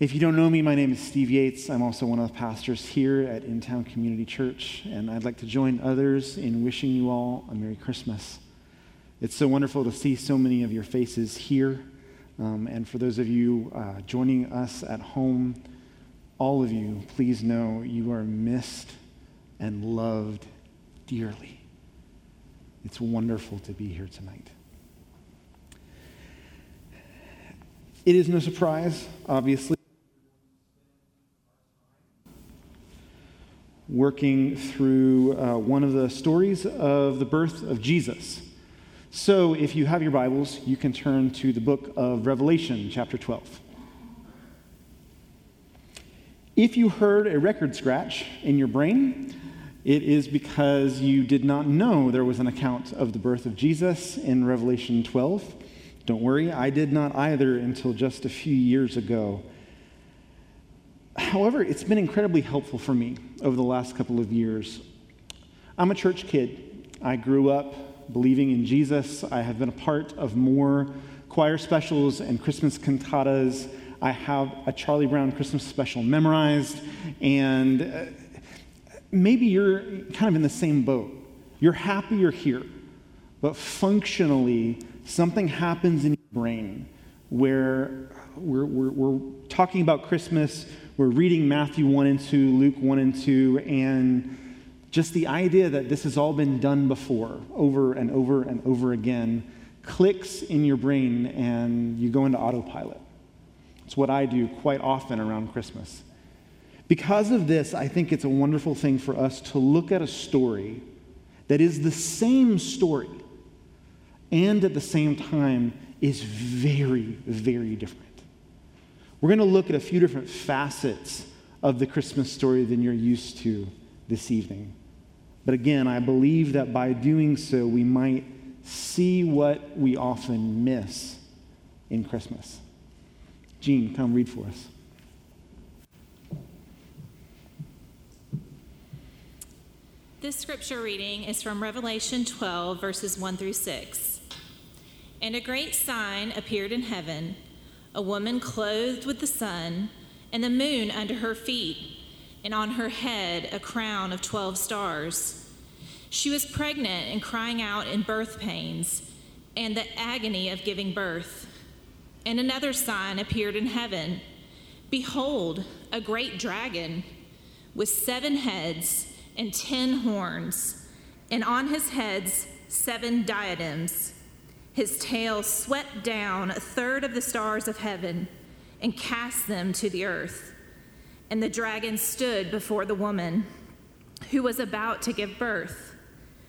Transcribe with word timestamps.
If 0.00 0.14
you 0.14 0.20
don't 0.20 0.34
know 0.34 0.48
me, 0.48 0.62
my 0.62 0.74
name 0.74 0.92
is 0.92 0.98
Steve 0.98 1.30
Yates. 1.30 1.68
I'm 1.68 1.82
also 1.82 2.06
one 2.06 2.18
of 2.18 2.28
the 2.28 2.32
pastors 2.32 2.86
here 2.86 3.20
at 3.20 3.44
In 3.44 3.60
Town 3.60 3.84
Community 3.84 4.24
Church, 4.24 4.80
and 4.86 5.10
I'd 5.10 5.24
like 5.24 5.36
to 5.36 5.46
join 5.46 5.78
others 5.80 6.38
in 6.38 6.64
wishing 6.64 6.88
you 6.88 7.10
all 7.10 7.44
a 7.50 7.54
Merry 7.54 7.76
Christmas. 7.76 8.38
It's 9.20 9.36
so 9.36 9.46
wonderful 9.46 9.84
to 9.84 9.92
see 9.92 10.16
so 10.16 10.38
many 10.38 10.62
of 10.62 10.72
your 10.72 10.84
faces 10.84 11.36
here, 11.36 11.84
um, 12.38 12.66
and 12.66 12.88
for 12.88 12.96
those 12.96 13.18
of 13.18 13.28
you 13.28 13.70
uh, 13.74 14.00
joining 14.06 14.50
us 14.50 14.82
at 14.82 15.00
home, 15.00 15.62
all 16.38 16.64
of 16.64 16.72
you, 16.72 17.02
please 17.14 17.42
know 17.42 17.82
you 17.82 18.10
are 18.10 18.24
missed 18.24 18.92
and 19.58 19.84
loved 19.84 20.46
dearly. 21.06 21.60
It's 22.86 23.02
wonderful 23.02 23.58
to 23.58 23.72
be 23.72 23.88
here 23.88 24.08
tonight. 24.10 24.48
It 28.06 28.16
is 28.16 28.30
no 28.30 28.38
surprise, 28.38 29.06
obviously 29.28 29.76
working 33.90 34.54
through 34.54 35.36
uh, 35.36 35.58
one 35.58 35.82
of 35.82 35.92
the 35.92 36.08
stories 36.08 36.64
of 36.64 37.18
the 37.18 37.24
birth 37.24 37.62
of 37.62 37.80
Jesus. 37.80 38.40
So, 39.10 39.54
if 39.54 39.74
you 39.74 39.86
have 39.86 40.00
your 40.00 40.12
Bibles, 40.12 40.60
you 40.64 40.76
can 40.76 40.92
turn 40.92 41.32
to 41.32 41.52
the 41.52 41.60
book 41.60 41.92
of 41.96 42.24
Revelation, 42.26 42.88
chapter 42.92 43.18
12. 43.18 43.60
If 46.54 46.76
you 46.76 46.88
heard 46.88 47.26
a 47.26 47.38
record 47.38 47.74
scratch 47.74 48.26
in 48.44 48.58
your 48.58 48.68
brain, 48.68 49.34
it 49.84 50.04
is 50.04 50.28
because 50.28 51.00
you 51.00 51.24
did 51.24 51.44
not 51.44 51.66
know 51.66 52.12
there 52.12 52.24
was 52.24 52.38
an 52.38 52.46
account 52.46 52.92
of 52.92 53.12
the 53.12 53.18
birth 53.18 53.46
of 53.46 53.56
Jesus 53.56 54.16
in 54.16 54.44
Revelation 54.44 55.02
12. 55.02 55.54
Don't 56.06 56.22
worry, 56.22 56.52
I 56.52 56.70
did 56.70 56.92
not 56.92 57.16
either 57.16 57.58
until 57.58 57.92
just 57.92 58.24
a 58.24 58.28
few 58.28 58.54
years 58.54 58.96
ago. 58.96 59.42
However, 61.16 61.62
it's 61.62 61.84
been 61.84 61.98
incredibly 61.98 62.40
helpful 62.40 62.78
for 62.78 62.94
me 62.94 63.16
over 63.42 63.56
the 63.56 63.62
last 63.62 63.96
couple 63.96 64.20
of 64.20 64.32
years. 64.32 64.80
I'm 65.76 65.90
a 65.90 65.94
church 65.94 66.26
kid. 66.26 66.88
I 67.02 67.16
grew 67.16 67.50
up 67.50 68.12
believing 68.12 68.50
in 68.50 68.64
Jesus. 68.64 69.24
I 69.24 69.42
have 69.42 69.58
been 69.58 69.68
a 69.68 69.72
part 69.72 70.12
of 70.14 70.36
more 70.36 70.88
choir 71.28 71.58
specials 71.58 72.20
and 72.20 72.40
Christmas 72.42 72.78
cantatas. 72.78 73.68
I 74.02 74.12
have 74.12 74.52
a 74.66 74.72
Charlie 74.72 75.06
Brown 75.06 75.32
Christmas 75.32 75.62
special 75.62 76.02
memorized. 76.02 76.80
And 77.20 77.82
uh, 77.82 78.04
maybe 79.10 79.46
you're 79.46 79.80
kind 80.12 80.28
of 80.28 80.36
in 80.36 80.42
the 80.42 80.48
same 80.48 80.82
boat. 80.82 81.12
You're 81.58 81.72
happy 81.72 82.16
you're 82.16 82.30
here, 82.30 82.62
but 83.40 83.54
functionally, 83.54 84.78
something 85.04 85.48
happens 85.48 86.04
in 86.04 86.12
your 86.12 86.32
brain 86.32 86.88
where 87.28 88.10
we're, 88.36 88.64
we're, 88.64 88.90
we're 88.90 89.20
talking 89.48 89.82
about 89.82 90.04
Christmas, 90.04 90.66
we're 91.00 91.06
reading 91.06 91.48
Matthew 91.48 91.86
1 91.86 92.06
and 92.08 92.20
2, 92.20 92.58
Luke 92.58 92.74
1 92.78 92.98
and 92.98 93.18
2, 93.18 93.60
and 93.60 94.66
just 94.90 95.14
the 95.14 95.28
idea 95.28 95.70
that 95.70 95.88
this 95.88 96.02
has 96.02 96.18
all 96.18 96.34
been 96.34 96.60
done 96.60 96.88
before, 96.88 97.40
over 97.54 97.94
and 97.94 98.10
over 98.10 98.42
and 98.42 98.60
over 98.66 98.92
again, 98.92 99.50
clicks 99.82 100.42
in 100.42 100.62
your 100.62 100.76
brain 100.76 101.24
and 101.28 101.98
you 101.98 102.10
go 102.10 102.26
into 102.26 102.36
autopilot. 102.36 103.00
It's 103.86 103.96
what 103.96 104.10
I 104.10 104.26
do 104.26 104.46
quite 104.60 104.82
often 104.82 105.20
around 105.20 105.54
Christmas. 105.54 106.02
Because 106.86 107.30
of 107.30 107.46
this, 107.46 107.72
I 107.72 107.88
think 107.88 108.12
it's 108.12 108.24
a 108.24 108.28
wonderful 108.28 108.74
thing 108.74 108.98
for 108.98 109.16
us 109.16 109.40
to 109.52 109.58
look 109.58 109.90
at 109.92 110.02
a 110.02 110.06
story 110.06 110.82
that 111.48 111.62
is 111.62 111.80
the 111.80 111.90
same 111.90 112.58
story 112.58 113.08
and 114.30 114.62
at 114.64 114.74
the 114.74 114.82
same 114.82 115.16
time 115.16 115.72
is 116.02 116.20
very, 116.20 117.16
very 117.26 117.74
different. 117.74 118.09
We're 119.20 119.28
going 119.28 119.38
to 119.38 119.44
look 119.44 119.68
at 119.68 119.76
a 119.76 119.80
few 119.80 120.00
different 120.00 120.28
facets 120.30 121.26
of 121.62 121.78
the 121.78 121.86
Christmas 121.86 122.32
story 122.32 122.64
than 122.64 122.82
you're 122.82 122.92
used 122.92 123.38
to 123.38 123.68
this 124.08 124.30
evening. 124.30 124.72
But 125.44 125.54
again, 125.54 125.86
I 125.86 126.00
believe 126.00 126.54
that 126.54 126.72
by 126.72 126.94
doing 126.94 127.36
so, 127.36 127.66
we 127.66 127.84
might 127.84 128.24
see 128.64 129.24
what 129.24 129.76
we 129.76 129.96
often 129.96 130.64
miss 130.64 131.16
in 131.90 132.04
Christmas. 132.04 132.60
Gene, 133.60 133.94
come 133.94 134.14
read 134.14 134.28
for 134.28 134.46
us. 134.46 134.68
This 140.22 140.36
scripture 140.36 140.80
reading 140.80 141.24
is 141.24 141.42
from 141.42 141.62
Revelation 141.62 142.24
12, 142.24 142.80
verses 142.80 143.18
1 143.18 143.36
through 143.36 143.54
6. 143.54 144.20
And 145.20 145.34
a 145.34 145.40
great 145.40 145.74
sign 145.74 146.32
appeared 146.32 146.72
in 146.72 146.82
heaven 146.82 147.36
a 147.94 148.02
woman 148.02 148.40
clothed 148.40 149.04
with 149.04 149.20
the 149.20 149.26
sun, 149.26 149.90
and 150.32 150.44
the 150.44 150.50
moon 150.50 150.90
under 150.90 151.14
her 151.14 151.34
feet, 151.34 151.98
and 152.44 152.54
on 152.54 152.72
her 152.72 152.88
head 152.88 153.48
a 153.52 153.58
crown 153.58 154.12
of 154.12 154.22
12 154.22 154.56
stars. 154.56 155.48
She 156.08 156.30
was 156.30 156.44
pregnant 156.44 157.08
and 157.08 157.22
crying 157.22 157.60
out 157.60 157.86
in 157.86 158.02
birth 158.02 158.38
pains 158.38 159.10
and 159.56 159.76
the 159.76 159.98
agony 159.98 160.50
of 160.50 160.64
giving 160.64 160.92
birth. 160.92 161.46
And 162.24 162.38
another 162.38 162.72
sign 162.72 163.18
appeared 163.18 163.56
in 163.56 163.66
heaven 163.66 164.20
Behold, 164.90 165.64
a 165.92 166.00
great 166.00 166.38
dragon 166.40 167.04
with 167.76 167.88
seven 167.88 168.36
heads 168.36 169.06
and 169.38 169.54
ten 169.54 169.98
horns, 169.98 170.88
and 171.30 171.44
on 171.44 171.68
his 171.68 171.90
heads 171.90 172.48
seven 172.68 173.24
diadems 173.24 174.14
his 174.72 174.98
tail 174.98 175.42
swept 175.42 176.04
down 176.04 176.50
a 176.50 176.54
third 176.54 177.04
of 177.04 177.14
the 177.14 177.20
stars 177.20 177.68
of 177.68 177.78
heaven 177.78 178.28
and 178.80 178.96
cast 178.96 179.46
them 179.46 179.72
to 179.74 179.90
the 179.90 180.04
earth. 180.04 180.54
And 181.28 181.42
the 181.42 181.48
dragon 181.48 181.96
stood 181.98 182.50
before 182.50 182.84
the 182.84 182.94
woman 182.94 183.46
who 184.30 184.42
was 184.42 184.60
about 184.60 185.02
to 185.02 185.12
give 185.12 185.38
birth, 185.38 185.94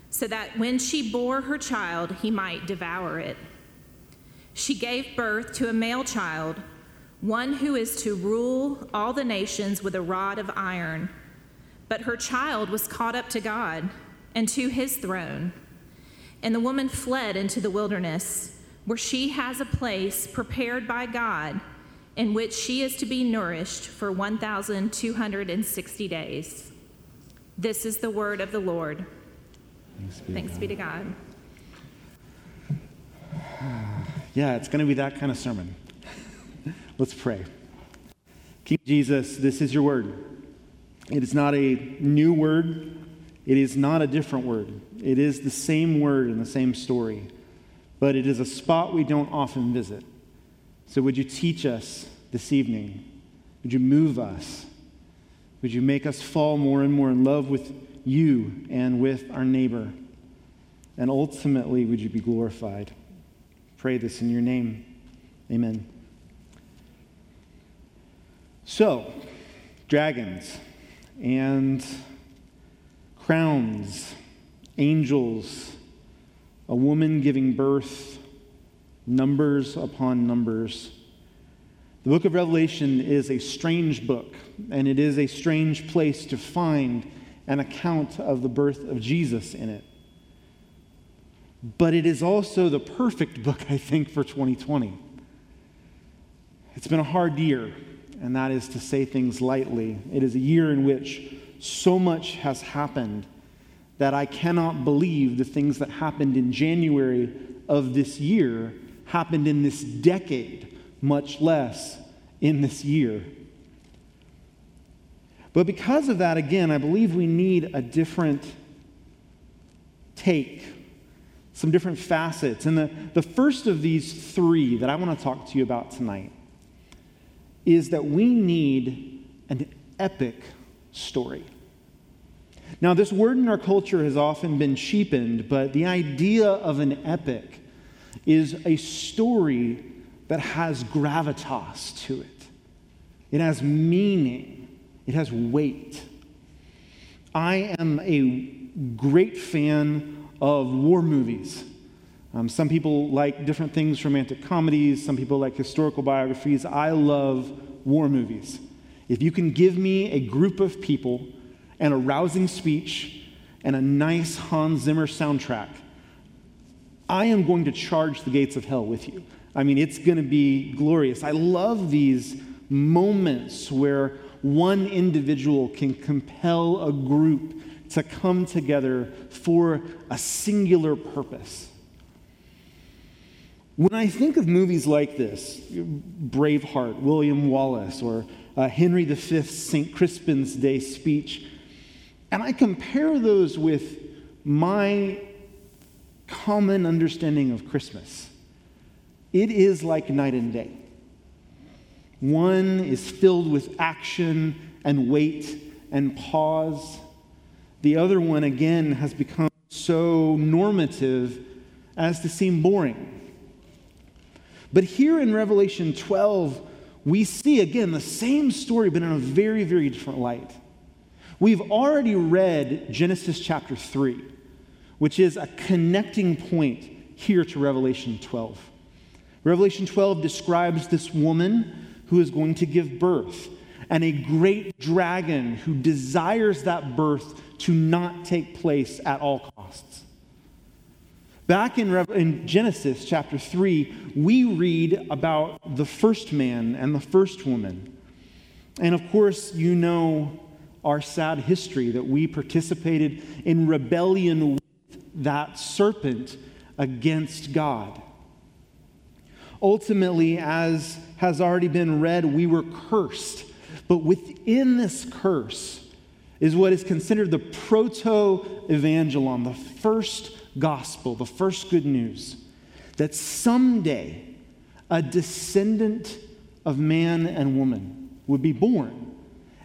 so 0.10 0.28
that 0.28 0.58
when 0.58 0.78
she 0.78 1.12
bore 1.12 1.42
her 1.42 1.58
child, 1.58 2.16
he 2.22 2.30
might 2.30 2.68
devour 2.68 3.20
it. 3.20 3.38
She 4.54 4.76
gave 4.76 5.16
birth 5.16 5.54
to 5.54 5.70
a 5.70 5.74
male 5.74 6.04
child, 6.04 6.62
one 7.22 7.54
who 7.54 7.76
is 7.76 8.04
to 8.04 8.16
rule 8.16 8.90
all 8.94 9.14
the 9.14 9.24
nations 9.24 9.82
with 9.82 9.96
a 9.96 10.02
rod 10.02 10.38
of 10.38 10.52
iron. 10.56 11.10
But 11.88 12.02
her 12.02 12.18
child 12.18 12.70
was 12.70 12.88
caught 12.88 13.16
up 13.16 13.30
to 13.30 13.40
God 13.40 13.90
and 14.36 14.48
to 14.50 14.68
his 14.68 14.98
throne. 14.98 15.54
And 16.44 16.56
the 16.56 16.60
woman 16.60 16.90
fled 16.90 17.36
into 17.36 17.62
the 17.62 17.70
wilderness, 17.70 18.58
where 18.86 18.98
she 18.98 19.30
has 19.30 19.62
a 19.62 19.66
place 19.66 20.26
prepared 20.28 20.88
by 20.88 21.06
God 21.06 21.62
in 22.16 22.34
which 22.34 22.54
she 22.54 22.82
is 22.82 22.96
to 22.98 23.06
be 23.06 23.24
nourished 23.24 23.88
for 23.88 24.12
1,260 24.12 26.08
days. 26.08 26.72
This 27.58 27.86
is 27.86 27.98
the 27.98 28.10
word 28.10 28.42
of 28.42 28.52
the 28.52 28.60
Lord. 28.60 29.06
Thanks 30.00 30.20
be, 30.20 30.34
Thanks 30.34 30.54
to, 30.54 30.60
be 30.60 30.68
to 30.68 30.76
God. 30.76 31.16
Yeah, 34.34 34.56
it's 34.56 34.70
going 34.70 34.80
to 34.80 34.86
be 34.86 34.94
that 34.94 35.20
kind 35.20 35.30
of 35.30 35.38
sermon. 35.38 35.76
Let's 36.98 37.14
pray. 37.14 37.44
King 38.64 38.80
Jesus, 38.86 39.36
this 39.36 39.60
is 39.60 39.74
your 39.74 39.84
word. 39.84 40.24
It 41.10 41.22
is 41.22 41.34
not 41.34 41.54
a 41.54 41.76
new 42.00 42.32
word, 42.32 42.98
it 43.46 43.58
is 43.58 43.76
not 43.76 44.02
a 44.02 44.08
different 44.08 44.46
word. 44.46 44.80
It 45.02 45.18
is 45.18 45.42
the 45.42 45.50
same 45.50 46.00
word 46.00 46.28
and 46.28 46.40
the 46.40 46.46
same 46.46 46.76
story, 46.76 47.28
but 48.00 48.16
it 48.16 48.28
is 48.28 48.40
a 48.40 48.46
spot 48.46 48.94
we 48.94 49.04
don't 49.04 49.32
often 49.32 49.74
visit. 49.74 50.04
So, 50.86 51.02
would 51.02 51.18
you 51.18 51.24
teach 51.24 51.66
us 51.66 52.08
this 52.32 52.52
evening? 52.52 53.04
Would 53.64 53.74
you 53.74 53.80
move 53.80 54.20
us? 54.20 54.66
Would 55.62 55.74
you 55.74 55.82
make 55.82 56.06
us 56.06 56.22
fall 56.22 56.58
more 56.58 56.84
and 56.84 56.94
more 56.94 57.10
in 57.10 57.24
love 57.24 57.50
with 57.50 57.74
you 58.04 58.66
and 58.70 59.00
with 59.00 59.30
our 59.32 59.46
neighbor? 59.46 59.92
And 60.98 61.10
ultimately, 61.10 61.86
would 61.86 62.00
you 62.00 62.10
be 62.10 62.20
glorified? 62.20 62.92
Pray 63.78 63.98
this 63.98 64.22
in 64.22 64.30
your 64.30 64.42
name. 64.42 64.86
Amen. 65.52 65.86
So, 68.66 69.12
dragons 69.88 70.58
and 71.22 71.86
crowns 73.20 74.16
angels, 74.78 75.76
a 76.68 76.76
woman 76.76 77.22
giving 77.22 77.54
birth, 77.54 78.20
numbers 79.06 79.76
upon 79.78 80.28
numbers. 80.28 80.92
The 82.04 82.10
book 82.10 82.26
of 82.26 82.34
Revelation 82.34 83.00
is 83.00 83.30
a 83.30 83.40
strange 83.40 84.08
book, 84.08 84.34
and 84.72 84.88
it 84.88 84.98
is 84.98 85.20
a 85.20 85.28
strange 85.28 85.88
place 85.88 86.26
to 86.28 86.38
find 86.38 87.10
an 87.48 87.60
account 87.60 88.20
of 88.20 88.42
the 88.42 88.50
birth 88.50 88.88
of 88.90 89.00
Jesus 89.00 89.54
in 89.54 89.70
it. 89.70 89.84
But 91.78 91.94
it 91.94 92.06
is 92.06 92.24
also 92.24 92.70
the 92.70 92.80
perfect 92.80 93.44
book, 93.44 93.70
I 93.70 93.78
think, 93.78 94.10
for 94.10 94.24
2020. 94.24 94.98
It's 96.76 96.88
been 96.88 97.00
a 97.00 97.04
hard 97.04 97.38
year, 97.38 97.74
and 98.22 98.36
that 98.36 98.52
is 98.52 98.68
to 98.70 98.80
say 98.80 99.06
things 99.06 99.42
lightly. 99.42 100.00
It 100.12 100.24
is 100.24 100.34
a 100.34 100.40
year 100.40 100.72
in 100.72 100.86
which 100.86 101.36
so 101.60 102.00
much 102.00 102.36
has 102.38 102.62
happened 102.62 103.28
that 104.02 104.16
I 104.16 104.26
cannot 104.26 104.84
believe 104.84 105.38
the 105.38 105.44
things 105.44 105.78
that 105.78 105.92
happened 105.92 106.36
in 106.36 106.52
January 106.52 107.32
of 107.70 107.94
this 107.94 108.20
year 108.20 108.74
happened 109.06 109.48
in 109.48 109.62
this 109.62 109.84
decade, 109.84 110.76
much 111.04 111.40
less 111.40 112.00
in 112.42 112.62
this 112.62 112.84
year. 112.84 113.24
But 115.54 115.68
because 115.68 116.10
of 116.10 116.18
that, 116.18 116.36
again, 116.36 116.72
I 116.72 116.80
believe 116.80 117.14
we 117.14 117.28
need 117.28 117.76
a 117.76 117.82
different 117.84 118.44
take, 120.16 120.64
some 121.54 121.70
different 121.70 122.00
facets. 122.00 122.66
And 122.66 122.76
the, 122.76 122.90
the 123.14 123.22
first 123.22 123.68
of 123.68 123.84
these 123.84 124.34
three 124.34 124.78
that 124.78 124.90
I 124.90 124.96
want 124.96 125.16
to 125.16 125.24
talk 125.24 125.48
to 125.50 125.58
you 125.60 125.64
about 125.64 125.92
tonight 125.92 126.32
is 127.68 127.92
that 127.92 128.04
we 128.04 128.34
need 128.34 129.28
an 129.50 129.72
epic 130.00 130.42
story. 130.92 131.46
Now, 132.82 132.96
this 132.96 133.14
word 133.14 133.38
in 133.38 133.48
our 133.48 133.60
culture 133.60 134.04
has 134.04 134.18
often 134.18 134.58
been 134.58 134.76
cheapened, 134.76 135.48
but 135.48 135.72
the 135.72 135.86
idea 135.86 136.48
of 136.50 136.80
an 136.80 137.06
epic 137.06 137.60
is 138.26 138.66
a 138.66 138.76
story 138.76 139.86
that 140.28 140.40
has 140.40 140.84
gravitas 140.86 141.96
to 142.08 142.22
it. 142.22 142.28
It 143.32 143.40
has 143.40 143.62
meaning, 143.62 144.80
it 145.06 145.14
has 145.14 145.32
weight. 145.32 146.04
I 147.36 147.76
am 147.78 148.00
a 148.00 148.52
great 148.96 149.38
fan 149.38 150.28
of 150.42 150.74
war 150.74 151.04
movies. 151.04 151.64
Um, 152.34 152.50
some 152.50 152.68
people 152.68 153.10
like 153.10 153.46
different 153.46 153.74
things, 153.74 154.04
romantic 154.04 154.42
comedies, 154.44 155.06
some 155.06 155.18
people 155.18 155.38
like 155.38 155.56
historical 155.56 156.02
biographies. 156.02 156.66
I 156.66 156.92
love 156.92 157.52
war 157.86 158.10
movies. 158.10 158.60
If 159.08 159.22
you 159.22 159.32
can 159.32 159.52
give 159.52 159.78
me 159.78 160.12
a 160.12 160.20
group 160.20 160.60
of 160.60 160.82
people 160.82 161.28
and 161.82 161.94
a 161.94 161.98
rousing 161.98 162.48
speech 162.48 163.24
and 163.66 163.76
a 163.76 163.82
nice 163.82 164.38
Hans 164.38 164.84
Zimmer 164.84 165.08
soundtrack, 165.08 165.70
I 167.10 167.26
am 167.26 167.46
going 167.46 167.66
to 167.66 167.72
charge 167.74 168.22
the 168.22 168.30
gates 168.30 168.56
of 168.56 168.64
hell 168.64 168.86
with 168.86 169.10
you. 169.10 169.24
I 169.54 169.64
mean, 169.64 169.78
it's 169.78 169.98
going 169.98 170.16
to 170.18 170.24
be 170.24 170.72
glorious. 170.72 171.24
I 171.24 171.32
love 171.32 171.92
these 171.92 172.40
moments 172.70 173.70
where 173.70 174.20
one 174.44 174.88
individual 174.88 175.70
can 175.70 175.94
compel 175.94 176.88
a 176.88 176.94
group 176.94 177.62
to 177.90 178.04
come 178.04 178.46
together 178.46 179.12
for 179.30 179.82
a 180.10 180.18
singular 180.18 180.96
purpose. 180.96 181.68
When 183.76 183.94
I 183.94 184.08
think 184.08 184.38
of 184.38 184.48
movies 184.48 184.86
like 184.86 185.18
this, 185.18 185.60
Braveheart, 185.60 187.02
William 187.02 187.50
Wallace, 187.50 188.02
or 188.02 188.26
uh, 188.56 188.68
Henry 188.70 189.04
V's 189.04 189.50
St. 189.50 189.94
Crispin's 189.94 190.56
Day 190.56 190.80
speech, 190.80 191.48
and 192.32 192.42
I 192.42 192.54
compare 192.54 193.20
those 193.20 193.58
with 193.58 194.00
my 194.44 195.22
common 196.28 196.86
understanding 196.86 197.52
of 197.52 197.70
Christmas, 197.70 198.30
it 199.34 199.52
is 199.52 199.84
like 199.84 200.10
night 200.10 200.34
and 200.34 200.52
day. 200.52 200.72
One 202.22 202.80
is 202.80 203.10
filled 203.10 203.52
with 203.52 203.76
action 203.80 204.56
and 204.84 205.10
wait 205.10 205.62
and 205.92 206.16
pause. 206.16 207.00
The 207.82 207.98
other 207.98 208.22
one, 208.22 208.44
again, 208.44 208.94
has 208.94 209.14
become 209.14 209.50
so 209.70 210.36
normative 210.38 211.46
as 211.98 212.20
to 212.22 212.30
seem 212.30 212.62
boring. 212.62 213.32
But 214.72 214.84
here 214.84 215.20
in 215.20 215.34
Revelation 215.34 215.94
12, 215.94 216.70
we 217.04 217.24
see 217.24 217.60
again 217.60 217.92
the 217.92 218.00
same 218.00 218.52
story, 218.52 218.90
but 218.90 219.02
in 219.02 219.12
a 219.12 219.18
very, 219.18 219.64
very 219.64 219.90
different 219.90 220.20
light. 220.20 220.52
We've 221.42 221.72
already 221.72 222.14
read 222.14 222.94
Genesis 222.94 223.40
chapter 223.40 223.76
3, 223.76 224.24
which 225.00 225.18
is 225.18 225.38
a 225.38 225.48
connecting 225.48 226.36
point 226.36 226.88
here 227.16 227.44
to 227.44 227.58
Revelation 227.58 228.20
12. 228.22 228.60
Revelation 229.44 229.88
12 229.88 230.22
describes 230.22 230.88
this 230.88 231.12
woman 231.12 232.04
who 232.10 232.20
is 232.20 232.30
going 232.30 232.54
to 232.54 232.68
give 232.68 233.00
birth 233.00 233.50
and 233.90 234.04
a 234.04 234.12
great 234.12 234.78
dragon 234.78 235.56
who 235.56 235.74
desires 235.74 236.62
that 236.66 236.96
birth 236.96 237.42
to 237.58 237.74
not 237.74 238.24
take 238.24 238.60
place 238.62 239.02
at 239.04 239.20
all 239.20 239.52
costs. 239.58 240.04
Back 241.48 241.80
in, 241.80 241.92
in, 242.12 242.46
Genesis 242.46 243.04
chapter 243.04 243.40
3, 243.40 244.12
we 244.16 244.44
read 244.44 245.08
about 245.10 245.76
the 245.76 245.86
first 245.86 246.34
man 246.34 246.76
and 246.76 246.94
the 246.94 247.00
first 247.00 247.48
woman. 247.48 247.98
And 248.80 248.94
of 248.94 249.02
course, 249.10 249.56
you 249.56 249.74
know 249.74 250.40
our 250.84 251.02
sad 251.02 251.40
history 251.40 251.92
that 251.92 252.06
we 252.06 252.28
participated 252.28 253.22
in 253.46 253.68
rebellion 253.68 254.54
with 254.54 255.24
that 255.24 255.60
serpent 255.60 256.38
against 256.78 257.54
God. 257.54 258.02
Ultimately, 259.62 260.38
as 260.38 260.98
has 261.18 261.40
already 261.40 261.68
been 261.68 262.02
read, 262.02 262.26
we 262.26 262.48
were 262.48 262.64
cursed. 262.64 263.46
But 263.88 263.98
within 263.98 264.78
this 264.78 265.06
curse, 265.06 265.82
is 266.42 266.56
what 266.56 266.74
is 266.74 266.84
considered 266.84 267.32
the 267.32 267.40
proto 267.40 268.44
evangelon, 268.68 269.44
the 269.46 269.54
first 269.54 270.32
gospel, 270.58 271.16
the 271.16 271.26
first 271.26 271.70
good 271.70 271.86
news 271.86 272.36
that 272.98 273.16
someday 273.16 274.26
a 274.90 275.02
descendant 275.02 276.18
of 276.66 276.78
man 276.78 277.26
and 277.26 277.58
woman 277.58 278.10
would 278.28 278.42
be 278.42 278.52
born. 278.52 279.11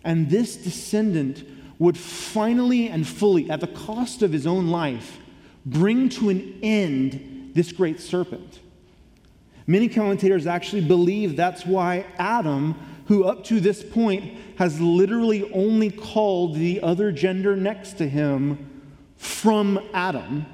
And 0.07 0.31
this 0.31 0.57
descendant 0.57 1.45
would 1.79 1.99
finally 1.99 2.89
and 2.89 3.07
fully, 3.07 3.51
at 3.51 3.61
the 3.61 3.67
cost 3.67 4.23
of 4.23 4.33
his 4.33 4.47
own 4.47 4.69
life, 4.69 5.19
bring 5.67 6.09
to 6.11 6.31
an 6.31 6.59
end 6.63 7.51
this 7.55 7.73
great 7.73 8.01
serpent. 8.01 8.61
Many 9.67 9.89
commentators 9.89 10.47
actually 10.47 10.83
believe 10.83 11.37
that's 11.37 11.67
why 11.67 12.07
Adam 12.19 12.77
who 13.07 13.25
up 13.25 13.45
to 13.45 13.61
this 13.61 13.83
point 13.83 14.39
has 14.57 14.81
literally 14.81 15.51
only 15.53 15.91
called 15.91 16.55
the 16.55 16.81
other 16.81 17.13
gender 17.13 17.57
next 17.57 17.95
to 17.95 18.09
him 18.09 18.71
from 19.17 19.79
Adam, 19.93 20.47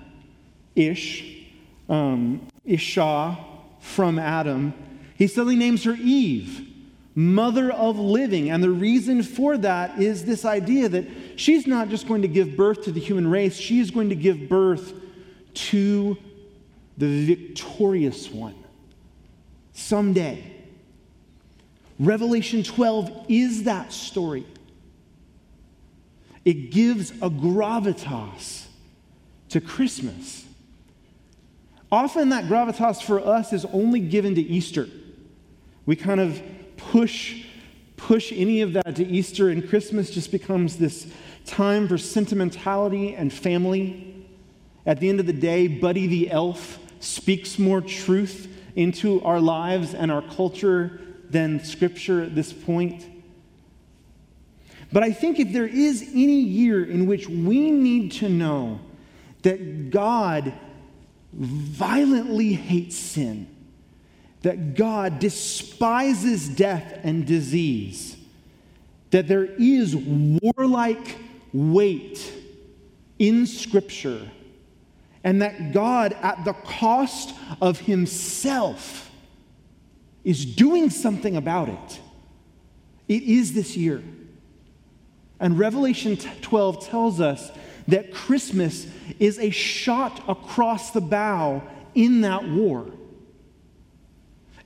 Ish, 0.76 1.46
um, 1.88 2.46
Isha, 2.64 3.38
from 3.81 4.19
Adam. 4.19 4.75
He 5.16 5.26
suddenly 5.26 5.56
names 5.56 5.84
her 5.84 5.94
Eve, 5.94 6.71
mother 7.14 7.70
of 7.70 7.99
living. 7.99 8.50
And 8.50 8.62
the 8.62 8.70
reason 8.70 9.23
for 9.23 9.56
that 9.59 10.00
is 10.00 10.25
this 10.25 10.44
idea 10.44 10.88
that 10.88 11.06
she's 11.37 11.67
not 11.67 11.88
just 11.88 12.09
going 12.09 12.23
to 12.23 12.29
give 12.29 12.56
birth 12.56 12.85
to 12.85 12.93
the 12.93 13.00
human 13.00 13.29
race, 13.29 13.56
she 13.56 13.81
is 13.81 13.91
going 13.91 14.09
to 14.09 14.14
give 14.14 14.49
birth 14.49 14.94
to 15.55 16.17
the 16.97 17.26
victorious 17.26 18.31
one 18.31 18.55
someday. 19.73 20.43
Revelation 21.99 22.62
12 22.62 23.26
is 23.29 23.64
that 23.64 23.93
story. 23.93 24.47
It 26.45 26.71
gives 26.71 27.11
a 27.12 27.31
gravitas 27.31 28.66
to 29.50 29.61
Christmas. 29.61 30.45
Often 31.90 32.31
that 32.31 32.47
gravitas 32.47 33.02
for 33.02 33.21
us 33.21 33.52
is 33.52 33.64
only 33.66 34.00
given 34.00 34.35
to 34.35 34.40
Easter. 34.40 34.88
We 35.87 35.95
kind 35.95 36.21
of 36.21 36.42
push 36.92 37.42
push 37.96 38.32
any 38.32 38.61
of 38.61 38.75
that 38.75 38.96
to 38.96 39.06
Easter 39.06 39.49
and 39.49 39.66
Christmas 39.66 40.11
just 40.11 40.30
becomes 40.30 40.76
this 40.76 41.06
time 41.46 41.88
for 41.88 41.96
sentimentality 41.96 43.14
and 43.14 43.32
family. 43.32 44.26
At 44.84 45.00
the 45.00 45.08
end 45.08 45.18
of 45.18 45.26
the 45.26 45.32
day, 45.32 45.68
Buddy 45.68 46.06
the 46.06 46.30
elf 46.30 46.78
speaks 47.00 47.58
more 47.58 47.80
truth 47.80 48.46
into 48.76 49.22
our 49.22 49.40
lives 49.40 49.94
and 49.94 50.12
our 50.12 50.20
culture 50.20 51.00
than 51.30 51.64
Scripture 51.64 52.20
at 52.20 52.34
this 52.34 52.52
point. 52.52 53.06
But 54.92 55.02
I 55.02 55.12
think 55.12 55.40
if 55.40 55.50
there 55.52 55.66
is 55.66 56.02
any 56.02 56.40
year 56.40 56.84
in 56.84 57.06
which 57.06 57.26
we 57.26 57.70
need 57.70 58.12
to 58.12 58.28
know 58.28 58.80
that 59.42 59.90
God 59.90 60.52
violently 61.32 62.52
hates 62.52 62.96
sin, 62.96 63.51
that 64.42 64.75
God 64.75 65.18
despises 65.18 66.49
death 66.49 66.99
and 67.02 67.25
disease, 67.25 68.16
that 69.11 69.28
there 69.28 69.44
is 69.44 69.94
warlike 69.94 71.16
weight 71.52 72.32
in 73.18 73.46
Scripture, 73.46 74.28
and 75.25 75.42
that 75.42 75.72
God, 75.72 76.12
at 76.20 76.44
the 76.44 76.54
cost 76.54 77.34
of 77.61 77.80
Himself, 77.80 79.11
is 80.25 80.44
doing 80.44 80.90
something 80.90 81.37
about 81.37 81.68
it. 81.68 82.00
It 83.08 83.22
is 83.22 83.54
this 83.54 83.76
year. 83.76 84.02
And 85.38 85.58
Revelation 85.58 86.16
12 86.16 86.87
tells 86.88 87.20
us 87.20 87.50
that 87.88 88.12
Christmas 88.12 88.87
is 89.18 89.38
a 89.38 89.50
shot 89.50 90.22
across 90.28 90.92
the 90.92 91.00
bow 91.00 91.62
in 91.94 92.20
that 92.22 92.49
war. 92.49 92.87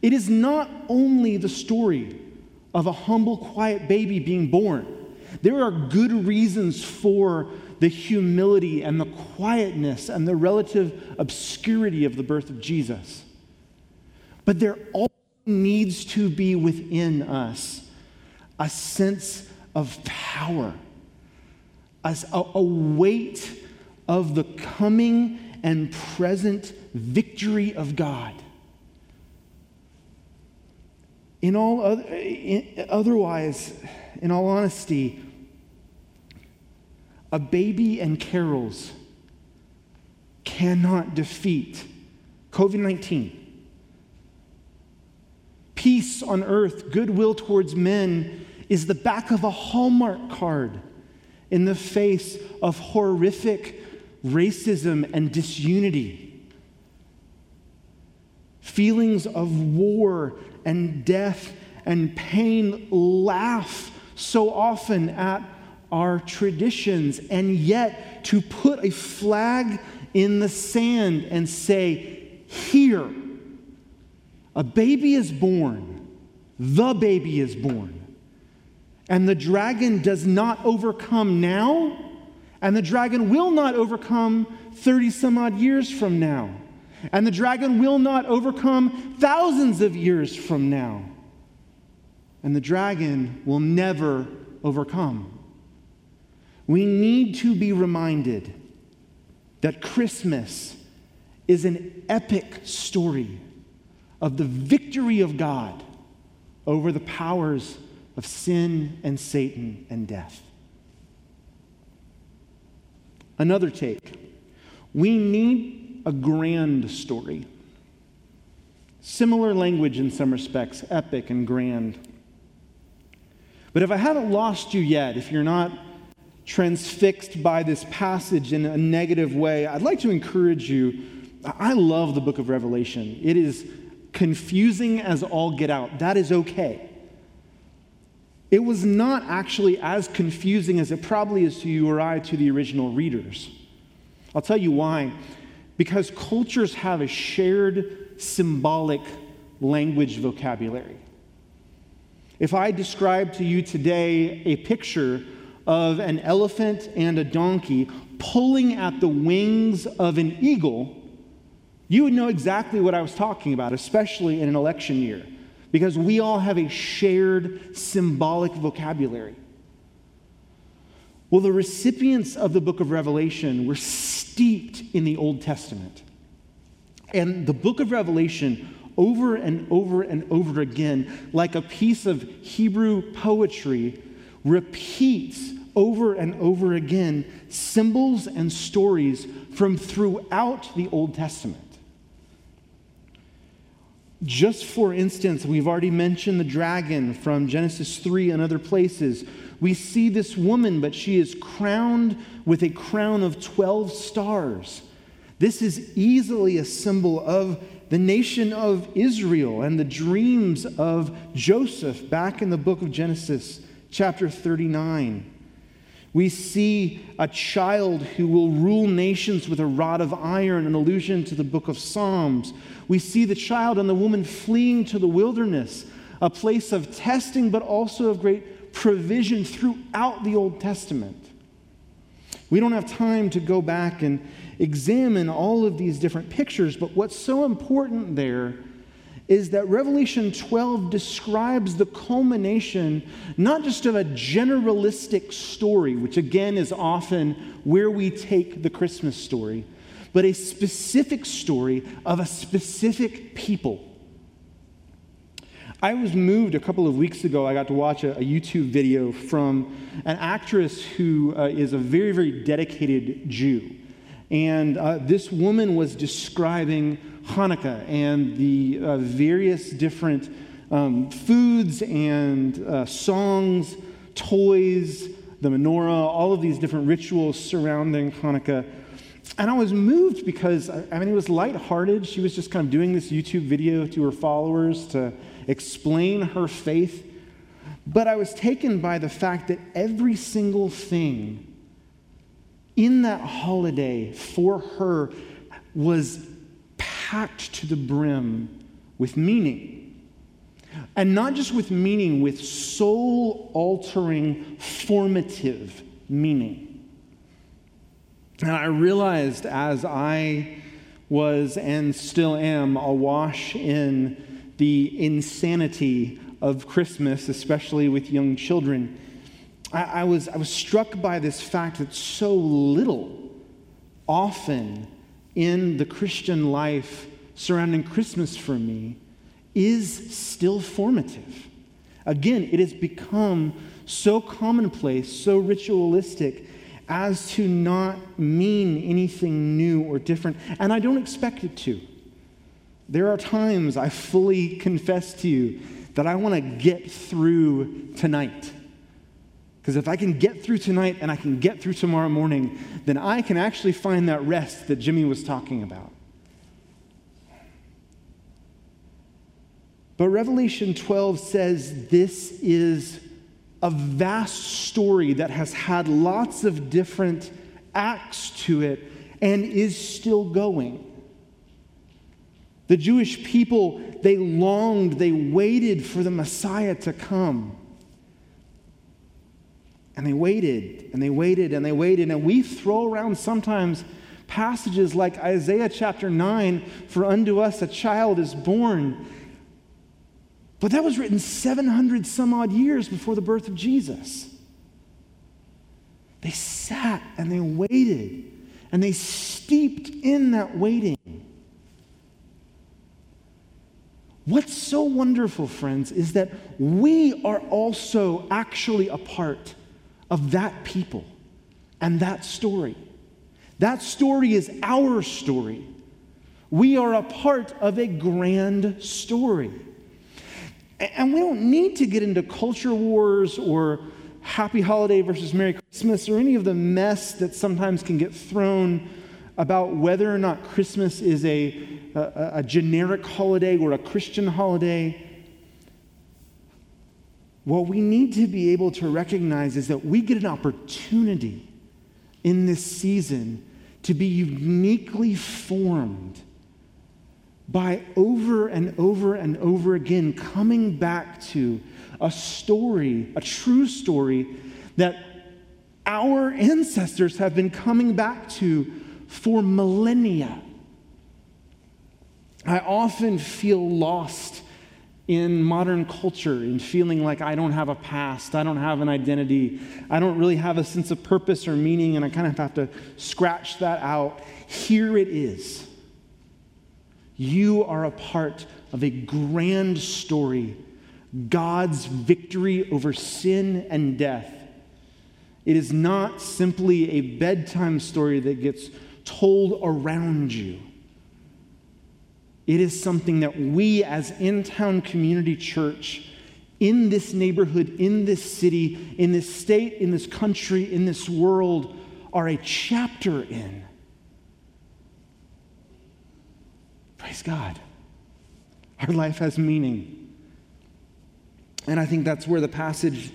It 0.02 0.12
is 0.12 0.28
not 0.28 0.70
only 0.88 1.36
the 1.36 1.48
story 1.48 2.20
of 2.74 2.86
a 2.86 2.92
humble, 2.92 3.38
quiet 3.38 3.88
baby 3.88 4.18
being 4.18 4.50
born. 4.50 4.86
There 5.42 5.62
are 5.62 5.70
good 5.70 6.12
reasons 6.12 6.84
for 6.84 7.48
the 7.80 7.88
humility 7.88 8.82
and 8.82 9.00
the 9.00 9.06
quietness 9.06 10.08
and 10.08 10.26
the 10.26 10.36
relative 10.36 11.14
obscurity 11.18 12.04
of 12.04 12.16
the 12.16 12.22
birth 12.22 12.50
of 12.50 12.60
Jesus. 12.60 13.24
But 14.44 14.60
there 14.60 14.78
also 14.92 15.12
needs 15.44 16.04
to 16.06 16.28
be 16.28 16.54
within 16.54 17.22
us 17.22 17.88
a 18.58 18.68
sense 18.68 19.48
of 19.74 20.02
power, 20.04 20.74
a, 22.04 22.16
a 22.32 22.62
weight 22.62 23.62
of 24.08 24.34
the 24.34 24.44
coming 24.44 25.38
and 25.62 25.92
present 25.92 26.72
victory 26.94 27.74
of 27.74 27.96
God. 27.96 28.34
In 31.46 31.54
all 31.54 31.80
other, 31.80 32.02
in, 32.02 32.86
otherwise, 32.88 33.72
in 34.20 34.32
all 34.32 34.48
honesty, 34.48 35.22
a 37.30 37.38
baby 37.38 38.00
and 38.00 38.18
carols 38.18 38.90
cannot 40.42 41.14
defeat 41.14 41.86
COVID 42.50 42.80
19. 42.80 43.64
Peace 45.76 46.20
on 46.20 46.42
earth, 46.42 46.90
goodwill 46.90 47.32
towards 47.32 47.76
men 47.76 48.44
is 48.68 48.86
the 48.86 48.96
back 48.96 49.30
of 49.30 49.44
a 49.44 49.50
Hallmark 49.50 50.28
card 50.28 50.80
in 51.52 51.64
the 51.64 51.76
face 51.76 52.38
of 52.60 52.76
horrific 52.80 53.84
racism 54.24 55.08
and 55.14 55.30
disunity. 55.30 56.44
Feelings 58.62 59.28
of 59.28 59.60
war 59.60 60.34
and 60.66 61.04
death 61.04 61.54
and 61.86 62.14
pain 62.16 62.88
laugh 62.90 63.90
so 64.16 64.52
often 64.52 65.08
at 65.10 65.42
our 65.92 66.18
traditions, 66.18 67.20
and 67.30 67.54
yet 67.54 68.24
to 68.24 68.42
put 68.42 68.84
a 68.84 68.90
flag 68.90 69.80
in 70.12 70.40
the 70.40 70.48
sand 70.48 71.24
and 71.30 71.48
say, 71.48 72.40
Here, 72.48 73.08
a 74.56 74.64
baby 74.64 75.14
is 75.14 75.30
born, 75.30 76.08
the 76.58 76.92
baby 76.92 77.40
is 77.40 77.54
born. 77.54 77.92
And 79.08 79.28
the 79.28 79.36
dragon 79.36 80.02
does 80.02 80.26
not 80.26 80.64
overcome 80.64 81.40
now, 81.40 81.96
and 82.60 82.76
the 82.76 82.82
dragon 82.82 83.30
will 83.30 83.52
not 83.52 83.76
overcome 83.76 84.48
30 84.74 85.10
some 85.10 85.38
odd 85.38 85.56
years 85.56 85.88
from 85.88 86.18
now. 86.18 86.50
And 87.12 87.26
the 87.26 87.30
dragon 87.30 87.80
will 87.80 87.98
not 87.98 88.26
overcome 88.26 89.16
thousands 89.18 89.80
of 89.80 89.94
years 89.96 90.34
from 90.34 90.70
now. 90.70 91.04
And 92.42 92.54
the 92.54 92.60
dragon 92.60 93.42
will 93.44 93.60
never 93.60 94.26
overcome. 94.62 95.38
We 96.66 96.84
need 96.84 97.36
to 97.36 97.54
be 97.54 97.72
reminded 97.72 98.52
that 99.60 99.80
Christmas 99.80 100.76
is 101.48 101.64
an 101.64 102.04
epic 102.08 102.60
story 102.64 103.40
of 104.20 104.36
the 104.36 104.44
victory 104.44 105.20
of 105.20 105.36
God 105.36 105.82
over 106.66 106.90
the 106.90 107.00
powers 107.00 107.78
of 108.16 108.26
sin 108.26 108.98
and 109.02 109.18
Satan 109.20 109.86
and 109.90 110.08
death. 110.08 110.42
Another 113.38 113.70
take 113.70 114.18
we 114.94 115.18
need 115.18 115.85
a 116.06 116.12
grand 116.12 116.88
story. 116.90 117.44
Similar 119.02 119.52
language 119.52 119.98
in 119.98 120.10
some 120.10 120.32
respects, 120.32 120.84
epic 120.88 121.28
and 121.30 121.46
grand. 121.46 121.98
But 123.72 123.82
if 123.82 123.90
I 123.90 123.96
haven't 123.96 124.30
lost 124.30 124.72
you 124.72 124.80
yet, 124.80 125.16
if 125.16 125.30
you're 125.30 125.44
not 125.44 125.70
transfixed 126.46 127.42
by 127.42 127.64
this 127.64 127.84
passage 127.90 128.52
in 128.52 128.64
a 128.64 128.76
negative 128.76 129.34
way, 129.34 129.66
I'd 129.66 129.82
like 129.82 130.00
to 130.00 130.10
encourage 130.10 130.70
you. 130.70 131.04
I 131.44 131.72
love 131.72 132.14
the 132.14 132.20
book 132.20 132.38
of 132.38 132.48
Revelation. 132.48 133.20
It 133.22 133.36
is 133.36 133.66
confusing 134.12 135.00
as 135.00 135.22
all 135.22 135.56
get 135.56 135.70
out. 135.70 135.98
That 135.98 136.16
is 136.16 136.30
okay. 136.32 136.88
It 138.50 138.60
was 138.60 138.84
not 138.84 139.24
actually 139.24 139.78
as 139.80 140.06
confusing 140.08 140.78
as 140.78 140.92
it 140.92 141.02
probably 141.02 141.44
is 141.44 141.60
to 141.60 141.68
you 141.68 141.90
or 141.90 142.00
I 142.00 142.20
to 142.20 142.36
the 142.36 142.50
original 142.50 142.92
readers. 142.92 143.50
I'll 144.34 144.42
tell 144.42 144.56
you 144.56 144.70
why. 144.70 145.12
Because 145.76 146.10
cultures 146.10 146.74
have 146.74 147.00
a 147.00 147.06
shared 147.06 148.20
symbolic 148.20 149.02
language 149.60 150.18
vocabulary. 150.18 150.96
If 152.38 152.54
I 152.54 152.70
describe 152.70 153.32
to 153.34 153.44
you 153.44 153.62
today 153.62 154.42
a 154.44 154.56
picture 154.56 155.24
of 155.66 155.98
an 155.98 156.20
elephant 156.20 156.90
and 156.94 157.18
a 157.18 157.24
donkey 157.24 157.88
pulling 158.18 158.74
at 158.74 159.00
the 159.00 159.08
wings 159.08 159.86
of 159.86 160.18
an 160.18 160.38
eagle, 160.40 160.94
you 161.88 162.04
would 162.04 162.12
know 162.12 162.28
exactly 162.28 162.80
what 162.80 162.94
I 162.94 163.02
was 163.02 163.14
talking 163.14 163.52
about, 163.52 163.72
especially 163.72 164.40
in 164.40 164.48
an 164.48 164.56
election 164.56 164.96
year, 164.96 165.24
because 165.72 165.98
we 165.98 166.20
all 166.20 166.38
have 166.38 166.58
a 166.58 166.68
shared 166.68 167.76
symbolic 167.76 168.52
vocabulary. 168.52 169.36
Well, 171.30 171.40
the 171.40 171.52
recipients 171.52 172.36
of 172.36 172.52
the 172.52 172.60
book 172.60 172.80
of 172.80 172.90
Revelation 172.90 173.66
were 173.66 173.74
steeped 174.36 174.82
in 174.94 175.04
the 175.04 175.16
Old 175.16 175.40
Testament. 175.40 176.02
And 177.14 177.46
the 177.46 177.54
book 177.54 177.80
of 177.80 177.90
Revelation, 177.90 178.68
over 178.98 179.34
and 179.34 179.66
over 179.70 180.02
and 180.02 180.30
over 180.30 180.60
again, 180.60 181.30
like 181.32 181.54
a 181.54 181.62
piece 181.62 182.04
of 182.04 182.20
Hebrew 182.42 183.14
poetry, 183.14 184.02
repeats 184.44 185.52
over 185.74 186.12
and 186.12 186.34
over 186.34 186.74
again 186.74 187.24
symbols 187.48 188.26
and 188.26 188.52
stories 188.52 189.26
from 189.54 189.78
throughout 189.78 190.68
the 190.76 190.90
Old 190.92 191.14
Testament. 191.14 191.78
Just 194.22 194.66
for 194.66 194.92
instance, 194.92 195.46
we've 195.46 195.66
already 195.66 195.90
mentioned 195.90 196.38
the 196.38 196.44
dragon 196.44 197.14
from 197.14 197.48
Genesis 197.48 197.96
3 197.96 198.32
and 198.32 198.42
other 198.42 198.58
places. 198.58 199.24
We 199.62 199.72
see 199.72 200.10
this 200.10 200.36
woman, 200.36 200.82
but 200.82 200.94
she 200.94 201.18
is 201.18 201.34
crowned 201.40 202.18
with 202.46 202.62
a 202.62 202.70
crown 202.70 203.22
of 203.22 203.42
12 203.42 203.92
stars. 203.92 204.80
This 205.38 205.60
is 205.60 205.94
easily 205.96 206.56
a 206.56 206.64
symbol 206.64 207.20
of 207.26 207.62
the 207.90 207.98
nation 207.98 208.52
of 208.52 208.88
Israel 208.94 209.62
and 209.62 209.78
the 209.78 209.84
dreams 209.84 210.64
of 210.64 211.14
Joseph 211.34 212.08
back 212.08 212.40
in 212.40 212.48
the 212.48 212.56
book 212.56 212.80
of 212.80 212.90
Genesis, 212.90 213.60
chapter 213.90 214.30
39. 214.30 215.32
We 216.14 216.30
see 216.30 217.04
a 217.18 217.28
child 217.28 218.00
who 218.00 218.26
will 218.26 218.50
rule 218.50 218.86
nations 218.86 219.48
with 219.48 219.60
a 219.60 219.66
rod 219.66 220.00
of 220.00 220.14
iron, 220.14 220.66
an 220.66 220.74
allusion 220.74 221.24
to 221.24 221.34
the 221.34 221.44
book 221.44 221.68
of 221.68 221.78
Psalms. 221.78 222.54
We 222.88 222.98
see 222.98 223.26
the 223.26 223.34
child 223.34 223.78
and 223.78 223.88
the 223.88 223.94
woman 223.94 224.24
fleeing 224.24 224.86
to 224.86 224.98
the 224.98 225.06
wilderness, 225.06 225.84
a 226.22 226.30
place 226.30 226.72
of 226.72 226.96
testing, 226.96 227.50
but 227.50 227.60
also 227.60 228.08
of 228.08 228.22
great 228.22 228.72
provision 228.72 229.44
throughout 229.44 230.24
the 230.24 230.34
Old 230.36 230.60
Testament. 230.60 231.25
We 232.48 232.60
don't 232.60 232.72
have 232.72 232.86
time 232.86 233.30
to 233.30 233.40
go 233.40 233.60
back 233.60 234.02
and 234.02 234.26
examine 234.58 235.28
all 235.28 235.66
of 235.66 235.78
these 235.78 235.98
different 235.98 236.30
pictures, 236.30 236.76
but 236.76 236.96
what's 236.96 237.16
so 237.16 237.44
important 237.44 238.16
there 238.16 238.54
is 239.28 239.50
that 239.50 239.66
Revelation 239.66 240.30
12 240.30 240.88
describes 240.88 241.76
the 241.76 241.86
culmination 241.86 243.02
not 243.36 243.64
just 243.64 243.84
of 243.86 243.96
a 243.96 244.04
generalistic 244.04 245.32
story, 245.32 245.96
which 245.96 246.16
again 246.16 246.56
is 246.56 246.70
often 246.70 247.32
where 247.64 247.90
we 247.90 248.10
take 248.10 248.62
the 248.62 248.70
Christmas 248.70 249.16
story, 249.16 249.64
but 250.12 250.24
a 250.24 250.32
specific 250.32 251.24
story 251.24 251.82
of 252.04 252.20
a 252.20 252.26
specific 252.26 253.34
people. 253.34 253.85
I 255.82 255.92
was 255.92 256.14
moved 256.14 256.54
a 256.54 256.60
couple 256.60 256.86
of 256.86 256.96
weeks 256.96 257.24
ago. 257.24 257.46
I 257.46 257.52
got 257.52 257.66
to 257.66 257.74
watch 257.74 258.02
a, 258.02 258.16
a 258.16 258.22
YouTube 258.22 258.70
video 258.70 259.12
from 259.12 259.76
an 260.06 260.16
actress 260.16 260.82
who 260.82 261.34
uh, 261.36 261.48
is 261.48 261.74
a 261.74 261.78
very, 261.78 262.12
very 262.12 262.44
dedicated 262.44 263.28
Jew. 263.28 263.76
And 264.30 264.78
uh, 264.78 264.98
this 264.98 265.30
woman 265.30 265.76
was 265.76 265.94
describing 265.94 266.96
Hanukkah 267.26 267.86
and 267.90 268.38
the 268.38 268.80
uh, 268.82 268.96
various 268.96 269.68
different 269.68 270.34
um, 270.70 271.10
foods 271.10 271.82
and 271.82 272.66
uh, 272.66 272.86
songs, 272.86 273.76
toys, 274.14 275.08
the 275.42 275.50
menorah, 275.50 275.90
all 275.90 276.32
of 276.32 276.40
these 276.40 276.58
different 276.58 276.88
rituals 276.88 277.38
surrounding 277.38 278.12
Hanukkah. 278.12 278.64
And 279.38 279.50
I 279.50 279.54
was 279.54 279.72
moved 279.72 280.24
because, 280.24 280.70
I 280.70 280.98
mean, 280.98 281.08
it 281.08 281.14
was 281.14 281.28
lighthearted. 281.28 282.06
She 282.06 282.20
was 282.20 282.34
just 282.34 282.50
kind 282.50 282.64
of 282.64 282.70
doing 282.70 282.92
this 282.92 283.10
YouTube 283.10 283.46
video 283.46 283.86
to 283.86 284.02
her 284.04 284.12
followers 284.12 284.86
to 284.88 285.12
explain 285.46 286.22
her 286.22 286.48
faith. 286.48 287.04
But 287.86 288.08
I 288.08 288.16
was 288.16 288.32
taken 288.34 288.80
by 288.80 288.98
the 288.98 289.08
fact 289.08 289.48
that 289.48 289.58
every 289.74 290.16
single 290.16 290.70
thing 290.70 291.54
in 292.76 293.02
that 293.02 293.20
holiday 293.20 294.12
for 294.12 294.58
her 294.58 295.10
was 295.74 296.26
packed 296.78 297.52
to 297.54 297.66
the 297.66 297.76
brim 297.76 298.64
with 298.98 299.16
meaning. 299.16 299.82
And 300.94 301.14
not 301.14 301.34
just 301.34 301.54
with 301.54 301.70
meaning, 301.70 302.20
with 302.20 302.42
soul 302.42 303.50
altering, 303.54 304.56
formative 304.56 305.82
meaning. 306.08 306.75
And 308.42 308.50
I 308.50 308.66
realized 308.66 309.46
as 309.46 309.84
I 309.84 310.58
was 311.08 311.56
and 311.56 311.94
still 311.94 312.36
am 312.36 312.76
awash 312.76 313.54
in 313.56 314.52
the 314.58 315.04
insanity 315.04 316.20
of 316.42 316.66
Christmas, 316.66 317.28
especially 317.28 317.88
with 317.88 318.10
young 318.10 318.36
children, 318.36 318.98
I, 319.72 319.82
I, 319.82 320.04
was, 320.04 320.28
I 320.28 320.36
was 320.36 320.50
struck 320.50 321.00
by 321.00 321.18
this 321.18 321.40
fact 321.40 321.78
that 321.78 321.94
so 321.94 322.34
little 322.34 323.30
often 324.08 324.86
in 325.34 325.76
the 325.76 325.84
Christian 325.84 326.52
life 326.52 327.06
surrounding 327.34 327.82
Christmas 327.82 328.36
for 328.36 328.54
me 328.54 328.96
is 329.54 330.16
still 330.16 330.60
formative. 330.60 331.48
Again, 332.04 332.48
it 332.52 332.60
has 332.60 332.72
become 332.72 333.52
so 333.86 334.20
commonplace, 334.20 335.12
so 335.12 335.38
ritualistic, 335.38 336.46
as 336.88 337.30
to 337.32 337.46
not 337.48 338.18
mean 338.18 338.82
anything 338.84 339.56
new 339.56 339.82
or 339.82 339.98
different. 339.98 340.36
And 340.58 340.72
I 340.72 340.78
don't 340.78 340.98
expect 340.98 341.44
it 341.44 341.56
to. 341.58 341.80
There 342.88 343.10
are 343.10 343.16
times 343.16 343.76
I 343.76 343.88
fully 343.88 344.56
confess 344.56 345.14
to 345.22 345.28
you 345.28 345.60
that 345.94 346.06
I 346.06 346.14
want 346.14 346.34
to 346.34 346.40
get 346.40 346.90
through 346.90 347.94
tonight. 347.96 348.52
Because 349.60 349.74
if 349.74 349.88
I 349.88 349.96
can 349.96 350.18
get 350.18 350.44
through 350.44 350.58
tonight 350.58 350.98
and 351.00 351.10
I 351.10 351.16
can 351.16 351.40
get 351.40 351.60
through 351.60 351.72
tomorrow 351.72 352.08
morning, 352.08 352.58
then 352.84 352.96
I 352.96 353.20
can 353.22 353.36
actually 353.36 353.72
find 353.72 354.08
that 354.08 354.22
rest 354.22 354.68
that 354.68 354.76
Jimmy 354.76 355.04
was 355.04 355.24
talking 355.24 355.64
about. 355.64 355.90
But 359.96 360.10
Revelation 360.10 360.74
12 360.74 361.18
says 361.18 361.88
this 361.88 362.32
is 362.42 363.00
a 363.62 363.70
vast 363.70 364.36
story 364.68 365.14
that 365.14 365.30
has 365.30 365.52
had 365.52 365.88
lots 365.88 366.44
of 366.44 366.70
different 366.70 367.30
acts 367.74 368.30
to 368.44 368.62
it 368.62 368.80
and 369.22 369.44
is 369.44 369.76
still 369.76 370.24
going. 370.24 370.82
The 372.68 372.76
Jewish 372.76 373.22
people, 373.24 373.80
they 374.02 374.16
longed, 374.16 374.94
they 374.94 375.12
waited 375.12 375.84
for 375.84 376.02
the 376.02 376.10
Messiah 376.10 376.74
to 376.76 376.92
come. 376.92 377.56
And 379.96 380.06
they 380.06 380.12
waited, 380.12 380.90
and 380.92 381.00
they 381.00 381.08
waited, 381.08 381.52
and 381.52 381.64
they 381.64 381.72
waited. 381.72 382.10
And 382.10 382.24
we 382.24 382.42
throw 382.42 382.92
around 382.92 383.16
sometimes 383.16 383.84
passages 384.26 384.94
like 384.94 385.16
Isaiah 385.18 385.68
chapter 385.68 386.10
9 386.10 386.62
for 386.88 387.04
unto 387.04 387.38
us 387.38 387.62
a 387.62 387.66
child 387.66 388.18
is 388.18 388.34
born. 388.34 389.06
But 390.58 390.72
that 390.72 390.82
was 390.82 390.98
written 390.98 391.18
700 391.18 392.06
some 392.06 392.32
odd 392.32 392.50
years 392.50 392.88
before 392.88 393.14
the 393.14 393.20
birth 393.20 393.48
of 393.48 393.54
Jesus. 393.54 394.30
They 396.22 396.30
sat 396.30 397.02
and 397.18 397.30
they 397.30 397.40
waited, 397.40 398.24
and 398.72 398.82
they 398.82 398.92
steeped 398.92 399.88
in 399.88 400.32
that 400.32 400.56
waiting. 400.56 400.96
What's 404.24 404.56
so 404.56 404.82
wonderful, 404.82 405.46
friends, 405.46 405.92
is 405.92 406.14
that 406.14 406.30
we 406.58 407.22
are 407.22 407.38
also 407.38 408.26
actually 408.30 408.88
a 408.88 408.98
part 408.98 409.54
of 410.10 410.32
that 410.32 410.64
people 410.64 411.04
and 411.80 412.00
that 412.00 412.24
story. 412.24 412.76
That 413.60 413.82
story 413.82 414.34
is 414.34 414.50
our 414.62 415.02
story. 415.02 415.64
We 416.50 416.76
are 416.76 416.94
a 416.94 417.02
part 417.02 417.54
of 417.60 417.78
a 417.78 417.86
grand 417.86 418.82
story. 418.82 419.52
And 420.78 421.14
we 421.14 421.20
don't 421.20 421.50
need 421.50 421.76
to 421.76 421.86
get 421.86 422.02
into 422.02 422.22
culture 422.22 422.74
wars 422.74 423.38
or 423.38 423.80
happy 424.20 424.60
holiday 424.60 425.00
versus 425.00 425.32
Merry 425.32 425.54
Christmas 425.54 426.08
or 426.08 426.18
any 426.18 426.34
of 426.34 426.44
the 426.44 426.54
mess 426.54 427.12
that 427.14 427.34
sometimes 427.34 427.82
can 427.82 427.96
get 427.96 428.14
thrown 428.14 428.88
about 429.38 429.76
whether 429.76 430.12
or 430.12 430.18
not 430.18 430.42
Christmas 430.42 431.00
is 431.00 431.24
a, 431.24 431.68
a, 431.94 432.30
a 432.34 432.42
generic 432.42 433.06
holiday 433.06 433.56
or 433.56 433.72
a 433.72 433.78
Christian 433.78 434.26
holiday. 434.26 435.02
What 437.44 437.68
we 437.68 437.80
need 437.80 438.14
to 438.14 438.26
be 438.26 438.50
able 438.50 438.72
to 438.72 438.88
recognize 438.88 439.56
is 439.56 439.68
that 439.68 439.84
we 439.84 440.00
get 440.00 440.18
an 440.18 440.26
opportunity 440.26 441.48
in 442.24 442.46
this 442.46 442.64
season 442.64 443.44
to 443.84 443.94
be 443.94 444.06
uniquely 444.06 445.14
formed 445.14 446.20
by 447.48 447.82
over 447.94 448.48
and 448.48 448.78
over 448.78 449.14
and 449.14 449.36
over 449.38 449.74
again 449.74 450.12
coming 450.12 450.76
back 450.76 451.20
to 451.20 451.60
a 452.00 452.10
story, 452.10 453.12
a 453.14 453.20
true 453.20 453.66
story 453.66 454.26
that 454.76 454.96
our 455.86 456.30
ancestors 456.30 457.18
have 457.18 457.34
been 457.34 457.50
coming 457.50 457.94
back 457.94 458.28
to 458.28 458.70
for 459.06 459.42
millennia. 459.42 460.42
I 462.44 462.58
often 462.58 463.18
feel 463.18 463.68
lost 463.68 464.42
in 465.06 465.40
modern 465.40 465.84
culture 465.84 466.42
in 466.42 466.58
feeling 466.58 467.04
like 467.04 467.20
I 467.20 467.36
don't 467.36 467.52
have 467.52 467.68
a 467.68 467.76
past, 467.76 468.34
I 468.34 468.42
don't 468.42 468.56
have 468.56 468.80
an 468.80 468.88
identity, 468.88 469.60
I 469.88 470.00
don't 470.00 470.18
really 470.18 470.36
have 470.36 470.58
a 470.58 470.64
sense 470.64 470.90
of 470.90 471.02
purpose 471.04 471.46
or 471.46 471.54
meaning, 471.54 471.94
and 471.94 472.04
I 472.04 472.08
kind 472.08 472.26
of 472.26 472.36
have 472.38 472.54
to 472.54 472.68
scratch 472.96 473.58
that 473.58 473.80
out. 473.82 474.20
Here 474.48 474.98
it 474.98 475.08
is 475.08 475.65
you 477.16 477.64
are 477.64 477.84
a 477.84 477.90
part 477.90 478.46
of 478.72 478.82
a 478.82 478.90
grand 478.90 479.78
story 479.78 480.56
God's 481.28 481.86
victory 481.86 482.70
over 482.70 482.92
sin 482.92 483.66
and 483.70 483.96
death. 483.96 484.32
It 485.44 485.56
is 485.56 485.72
not 485.72 486.20
simply 486.20 486.90
a 486.90 487.00
bedtime 487.00 487.80
story 487.80 488.20
that 488.20 488.40
gets 488.40 488.68
told 489.04 489.60
around 489.62 490.32
you. 490.32 490.58
It 492.46 492.60
is 492.60 492.80
something 492.80 493.20
that 493.20 493.38
we, 493.38 493.82
as 493.82 494.10
in 494.20 494.42
town 494.42 494.82
community 494.82 495.36
church, 495.36 496.10
in 496.60 496.90
this 496.90 497.12
neighborhood, 497.12 497.76
in 497.78 498.04
this 498.04 498.22
city, 498.22 498.94
in 498.98 499.12
this 499.12 499.32
state, 499.32 499.74
in 499.74 499.90
this 499.90 500.06
country, 500.06 500.72
in 500.72 500.84
this 500.84 501.08
world, 501.08 501.76
are 502.12 502.28
a 502.28 502.36
chapter 502.36 503.22
in. 503.22 503.64
Praise 507.06 507.22
God. 507.22 507.60
Our 508.80 508.92
life 508.92 509.18
has 509.18 509.38
meaning. 509.38 510.12
And 511.68 511.78
I 511.78 511.86
think 511.86 512.04
that's 512.04 512.26
where 512.26 512.40
the 512.40 512.48
passage 512.48 513.12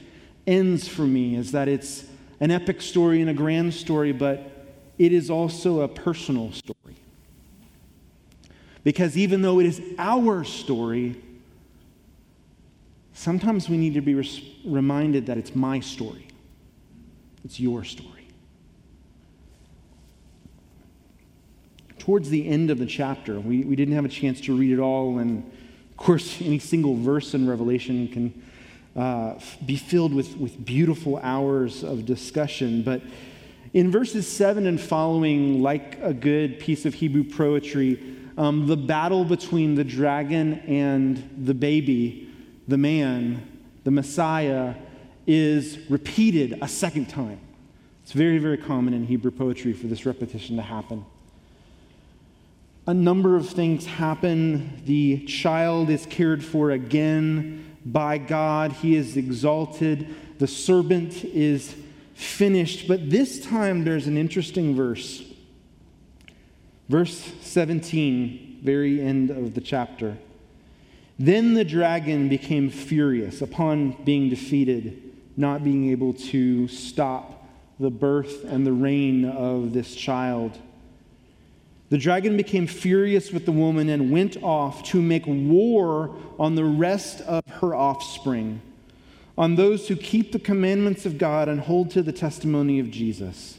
ends 0.47 0.87
for 0.87 1.01
me 1.01 1.35
is 1.35 1.51
that 1.51 1.67
it's 1.67 2.05
an 2.39 2.51
epic 2.51 2.79
story 2.79 3.19
and 3.19 3.29
a 3.29 3.33
grand 3.33 3.73
story, 3.73 4.13
but 4.13 4.49
it 4.97 5.11
is 5.11 5.29
also 5.29 5.81
a 5.81 5.89
personal 5.89 6.53
story. 6.53 6.95
Because 8.85 9.17
even 9.17 9.41
though 9.41 9.59
it 9.59 9.65
is 9.65 9.81
our 9.97 10.45
story, 10.45 11.21
sometimes 13.11 13.67
we 13.67 13.75
need 13.75 13.95
to 13.95 14.01
be 14.01 14.15
res- 14.15 14.41
reminded 14.63 15.25
that 15.25 15.37
it's 15.37 15.53
my 15.53 15.81
story, 15.81 16.27
it's 17.43 17.59
your 17.59 17.83
story. 17.83 18.20
Towards 22.01 22.31
the 22.31 22.47
end 22.47 22.71
of 22.71 22.79
the 22.79 22.85
chapter. 22.87 23.39
We, 23.39 23.63
we 23.63 23.75
didn't 23.75 23.93
have 23.93 24.05
a 24.05 24.09
chance 24.09 24.41
to 24.41 24.57
read 24.57 24.71
it 24.71 24.79
all, 24.79 25.19
and 25.19 25.43
of 25.91 25.97
course, 25.97 26.41
any 26.41 26.57
single 26.57 26.95
verse 26.95 27.35
in 27.35 27.47
Revelation 27.47 28.07
can 28.07 28.43
uh, 28.99 29.39
be 29.67 29.75
filled 29.75 30.11
with, 30.11 30.35
with 30.35 30.65
beautiful 30.65 31.17
hours 31.17 31.83
of 31.83 32.07
discussion. 32.07 32.81
But 32.81 33.03
in 33.73 33.91
verses 33.91 34.27
7 34.27 34.65
and 34.65 34.81
following, 34.81 35.61
like 35.61 35.99
a 36.01 36.11
good 36.11 36.59
piece 36.59 36.87
of 36.87 36.95
Hebrew 36.95 37.23
poetry, 37.23 38.17
um, 38.35 38.65
the 38.65 38.77
battle 38.77 39.23
between 39.23 39.75
the 39.75 39.83
dragon 39.83 40.53
and 40.61 41.45
the 41.45 41.53
baby, 41.53 42.33
the 42.67 42.79
man, 42.79 43.47
the 43.83 43.91
Messiah, 43.91 44.73
is 45.27 45.77
repeated 45.87 46.57
a 46.63 46.67
second 46.67 47.09
time. 47.09 47.39
It's 48.01 48.13
very, 48.13 48.39
very 48.39 48.57
common 48.57 48.95
in 48.95 49.05
Hebrew 49.05 49.29
poetry 49.29 49.73
for 49.73 49.85
this 49.85 50.07
repetition 50.07 50.55
to 50.55 50.63
happen 50.63 51.05
a 52.91 52.93
number 52.93 53.37
of 53.37 53.47
things 53.47 53.85
happen. 53.85 54.81
The 54.85 55.23
child 55.23 55.89
is 55.89 56.05
cared 56.07 56.43
for 56.43 56.71
again 56.71 57.77
by 57.85 58.17
God, 58.17 58.73
he 58.73 58.97
is 58.97 59.15
exalted, 59.15 60.13
the 60.39 60.47
servant 60.47 61.23
is 61.23 61.73
finished. 62.15 62.89
But 62.89 63.09
this 63.09 63.39
time 63.39 63.85
there's 63.85 64.07
an 64.07 64.17
interesting 64.17 64.75
verse. 64.75 65.23
Verse 66.89 67.31
17, 67.39 68.59
very 68.61 68.99
end 68.99 69.29
of 69.29 69.53
the 69.53 69.61
chapter. 69.61 70.17
Then 71.17 71.53
the 71.53 71.63
dragon 71.63 72.27
became 72.27 72.69
furious 72.69 73.41
upon 73.41 74.03
being 74.03 74.27
defeated, 74.27 75.01
not 75.37 75.63
being 75.63 75.91
able 75.91 76.13
to 76.13 76.67
stop 76.67 77.47
the 77.79 77.89
birth 77.89 78.43
and 78.43 78.67
the 78.67 78.73
reign 78.73 79.23
of 79.23 79.71
this 79.71 79.95
child. 79.95 80.59
The 81.91 81.97
dragon 81.97 82.37
became 82.37 82.67
furious 82.67 83.33
with 83.33 83.45
the 83.45 83.51
woman 83.51 83.89
and 83.89 84.11
went 84.11 84.41
off 84.41 84.81
to 84.91 85.01
make 85.01 85.27
war 85.27 86.15
on 86.39 86.55
the 86.55 86.63
rest 86.63 87.19
of 87.19 87.45
her 87.45 87.75
offspring, 87.75 88.61
on 89.37 89.55
those 89.55 89.89
who 89.89 89.97
keep 89.97 90.31
the 90.31 90.39
commandments 90.39 91.05
of 91.05 91.17
God 91.17 91.49
and 91.49 91.59
hold 91.59 91.91
to 91.91 92.01
the 92.01 92.13
testimony 92.13 92.79
of 92.79 92.89
Jesus. 92.91 93.57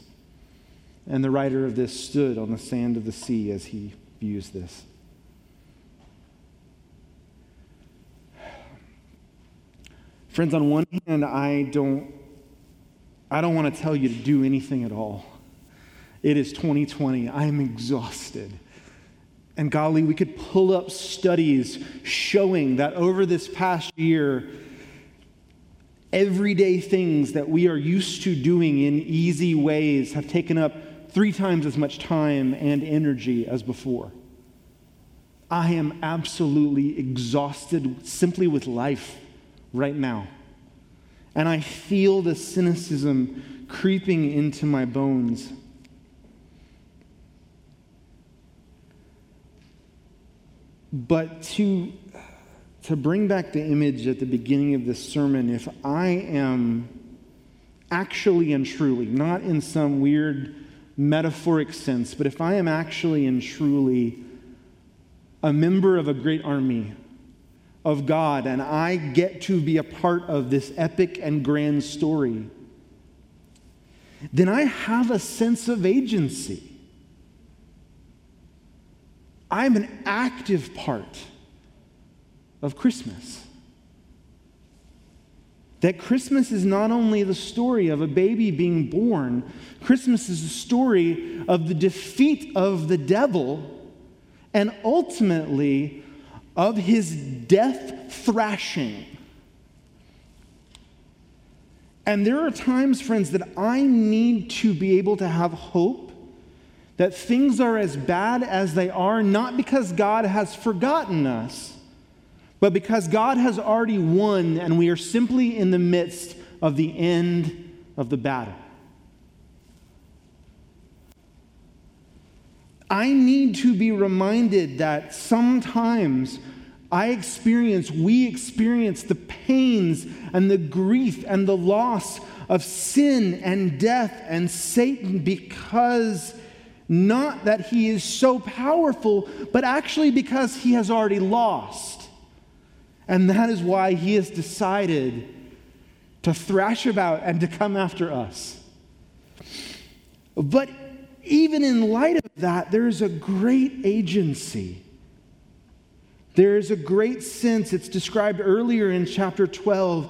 And 1.05 1.23
the 1.23 1.29
writer 1.29 1.63
of 1.63 1.75
this 1.75 2.07
stood 2.07 2.39
on 2.39 2.49
the 2.49 2.57
sand 2.57 2.97
of 2.97 3.05
the 3.05 3.11
sea 3.11 3.51
as 3.51 3.65
he 3.65 3.93
views 4.19 4.49
this. 4.49 4.81
Friends, 10.29 10.55
on 10.55 10.71
one 10.71 10.87
hand, 11.05 11.23
I 11.23 11.63
don't, 11.63 12.11
I 13.29 13.41
don't 13.41 13.53
want 13.53 13.75
to 13.75 13.79
tell 13.79 13.95
you 13.95 14.09
to 14.09 14.15
do 14.15 14.43
anything 14.43 14.83
at 14.83 14.91
all. 14.91 15.23
It 16.23 16.37
is 16.37 16.53
2020. 16.53 17.27
I 17.27 17.43
am 17.43 17.59
exhausted. 17.59 18.51
And 19.57 19.69
golly, 19.69 20.01
we 20.03 20.15
could 20.15 20.35
pull 20.37 20.75
up 20.75 20.89
studies 20.89 21.83
showing 22.03 22.77
that 22.77 22.93
over 22.93 23.25
this 23.25 23.47
past 23.47 23.91
year, 23.97 24.49
everyday 26.11 26.79
things 26.79 27.33
that 27.33 27.49
we 27.49 27.67
are 27.67 27.75
used 27.75 28.23
to 28.23 28.35
doing 28.35 28.79
in 28.79 28.99
easy 29.01 29.53
ways 29.53 30.13
have 30.13 30.27
taken 30.27 30.57
up 30.57 30.73
three 31.11 31.31
times 31.31 31.65
as 31.65 31.77
much 31.77 31.99
time 31.99 32.53
and 32.53 32.83
energy 32.83 33.47
as 33.47 33.61
before. 33.61 34.11
I 35.51 35.73
am 35.73 35.99
absolutely 36.01 36.97
exhausted 36.97 38.07
simply 38.07 38.47
with 38.47 38.65
life 38.65 39.17
right 39.71 39.95
now. 39.95 40.27
And 41.35 41.47
I 41.47 41.59
feel 41.59 42.21
the 42.23 42.33
cynicism 42.33 43.67
creeping 43.67 44.31
into 44.31 44.65
my 44.65 44.85
bones. 44.85 45.51
But 50.93 51.41
to, 51.41 51.91
to 52.83 52.95
bring 52.95 53.27
back 53.27 53.51
the 53.51 53.65
image 53.65 54.05
at 54.05 54.19
the 54.19 54.27
beginning 54.27 54.75
of 54.75 54.85
this 54.85 55.03
sermon, 55.03 55.49
if 55.49 55.67
I 55.83 56.07
am 56.07 56.87
actually 57.89 58.53
and 58.53 58.63
truly, 58.63 59.07
not 59.07 59.41
in 59.41 59.59
some 59.59 60.01
weird 60.01 60.55
metaphoric 60.95 61.73
sense, 61.73 62.13
but 62.13 62.27
if 62.27 62.39
I 62.39 62.53
am 62.55 62.67
actually 62.67 63.25
and 63.25 63.41
truly 63.41 64.23
a 65.41 65.51
member 65.51 65.97
of 65.97 66.07
a 66.07 66.13
great 66.13 66.45
army 66.45 66.93
of 67.83 68.05
God 68.05 68.45
and 68.45 68.61
I 68.61 68.95
get 68.95 69.41
to 69.43 69.59
be 69.59 69.77
a 69.77 69.83
part 69.83 70.23
of 70.23 70.51
this 70.51 70.71
epic 70.77 71.19
and 71.19 71.43
grand 71.43 71.83
story, 71.83 72.45
then 74.31 74.47
I 74.47 74.61
have 74.61 75.09
a 75.09 75.17
sense 75.17 75.67
of 75.67 75.87
agency. 75.87 76.72
I'm 79.53 79.75
an 79.75 79.87
active 80.03 80.73
part 80.73 81.19
of 82.63 82.75
Christmas. 82.75 83.45
That 85.81 85.99
Christmas 85.99 86.51
is 86.51 86.65
not 86.65 86.89
only 86.89 87.21
the 87.21 87.35
story 87.35 87.89
of 87.89 88.01
a 88.01 88.07
baby 88.07 88.49
being 88.49 88.89
born, 88.89 89.43
Christmas 89.83 90.27
is 90.27 90.41
the 90.41 90.49
story 90.49 91.45
of 91.47 91.67
the 91.67 91.75
defeat 91.75 92.57
of 92.57 92.87
the 92.87 92.97
devil 92.97 93.91
and 94.55 94.73
ultimately 94.83 96.03
of 96.57 96.75
his 96.75 97.15
death 97.15 98.11
thrashing. 98.11 99.05
And 102.07 102.25
there 102.25 102.43
are 102.43 102.49
times, 102.49 103.01
friends, 103.01 103.29
that 103.31 103.47
I 103.55 103.81
need 103.81 104.49
to 104.49 104.73
be 104.73 104.97
able 104.97 105.15
to 105.17 105.27
have 105.27 105.51
hope 105.51 106.12
that 106.97 107.13
things 107.13 107.59
are 107.59 107.77
as 107.77 107.97
bad 107.97 108.43
as 108.43 108.75
they 108.75 108.89
are, 108.89 109.23
not 109.23 109.57
because 109.57 109.91
God 109.91 110.25
has 110.25 110.55
forgotten 110.55 111.25
us, 111.25 111.75
but 112.59 112.71
because 112.71 113.07
God 113.07 113.37
has 113.37 113.57
already 113.57 113.97
won 113.97 114.57
and 114.57 114.77
we 114.77 114.89
are 114.89 114.95
simply 114.95 115.57
in 115.57 115.71
the 115.71 115.79
midst 115.79 116.35
of 116.61 116.77
the 116.77 116.97
end 116.97 117.77
of 117.97 118.09
the 118.09 118.17
battle. 118.17 118.55
I 122.89 123.11
need 123.11 123.55
to 123.55 123.73
be 123.73 123.91
reminded 123.91 124.77
that 124.77 125.15
sometimes 125.15 126.37
I 126.91 127.07
experience, 127.07 127.89
we 127.89 128.27
experience 128.27 129.01
the 129.01 129.15
pains 129.15 130.05
and 130.31 130.51
the 130.51 130.59
grief 130.59 131.25
and 131.27 131.47
the 131.47 131.57
loss 131.57 132.19
of 132.49 132.63
sin 132.63 133.41
and 133.43 133.79
death 133.79 134.21
and 134.27 134.49
Satan 134.49 135.19
because 135.19 136.35
not 136.87 137.45
that 137.45 137.67
he 137.67 137.89
is 137.89 138.03
so 138.03 138.39
powerful, 138.39 139.29
but 139.51 139.63
actually 139.63 140.11
because 140.11 140.55
he 140.55 140.73
has 140.73 140.91
already 140.91 141.19
lost. 141.19 142.09
And 143.07 143.29
that 143.29 143.49
is 143.49 143.61
why 143.61 143.93
he 143.93 144.15
has 144.15 144.29
decided 144.29 145.33
to 146.23 146.33
thrash 146.33 146.85
about 146.85 147.21
and 147.23 147.39
to 147.41 147.47
come 147.47 147.75
after 147.75 148.11
us. 148.11 148.61
But 150.35 150.69
even 151.23 151.63
in 151.63 151.89
light 151.89 152.17
of 152.17 152.31
that, 152.37 152.71
there 152.71 152.87
is 152.87 153.01
a 153.01 153.09
great 153.09 153.81
agency. 153.83 154.81
There 156.35 156.57
is 156.57 156.71
a 156.71 156.75
great 156.75 157.21
sense, 157.23 157.73
it's 157.73 157.87
described 157.87 158.41
earlier 158.41 158.89
in 158.89 159.05
chapter 159.05 159.45
12, 159.45 160.09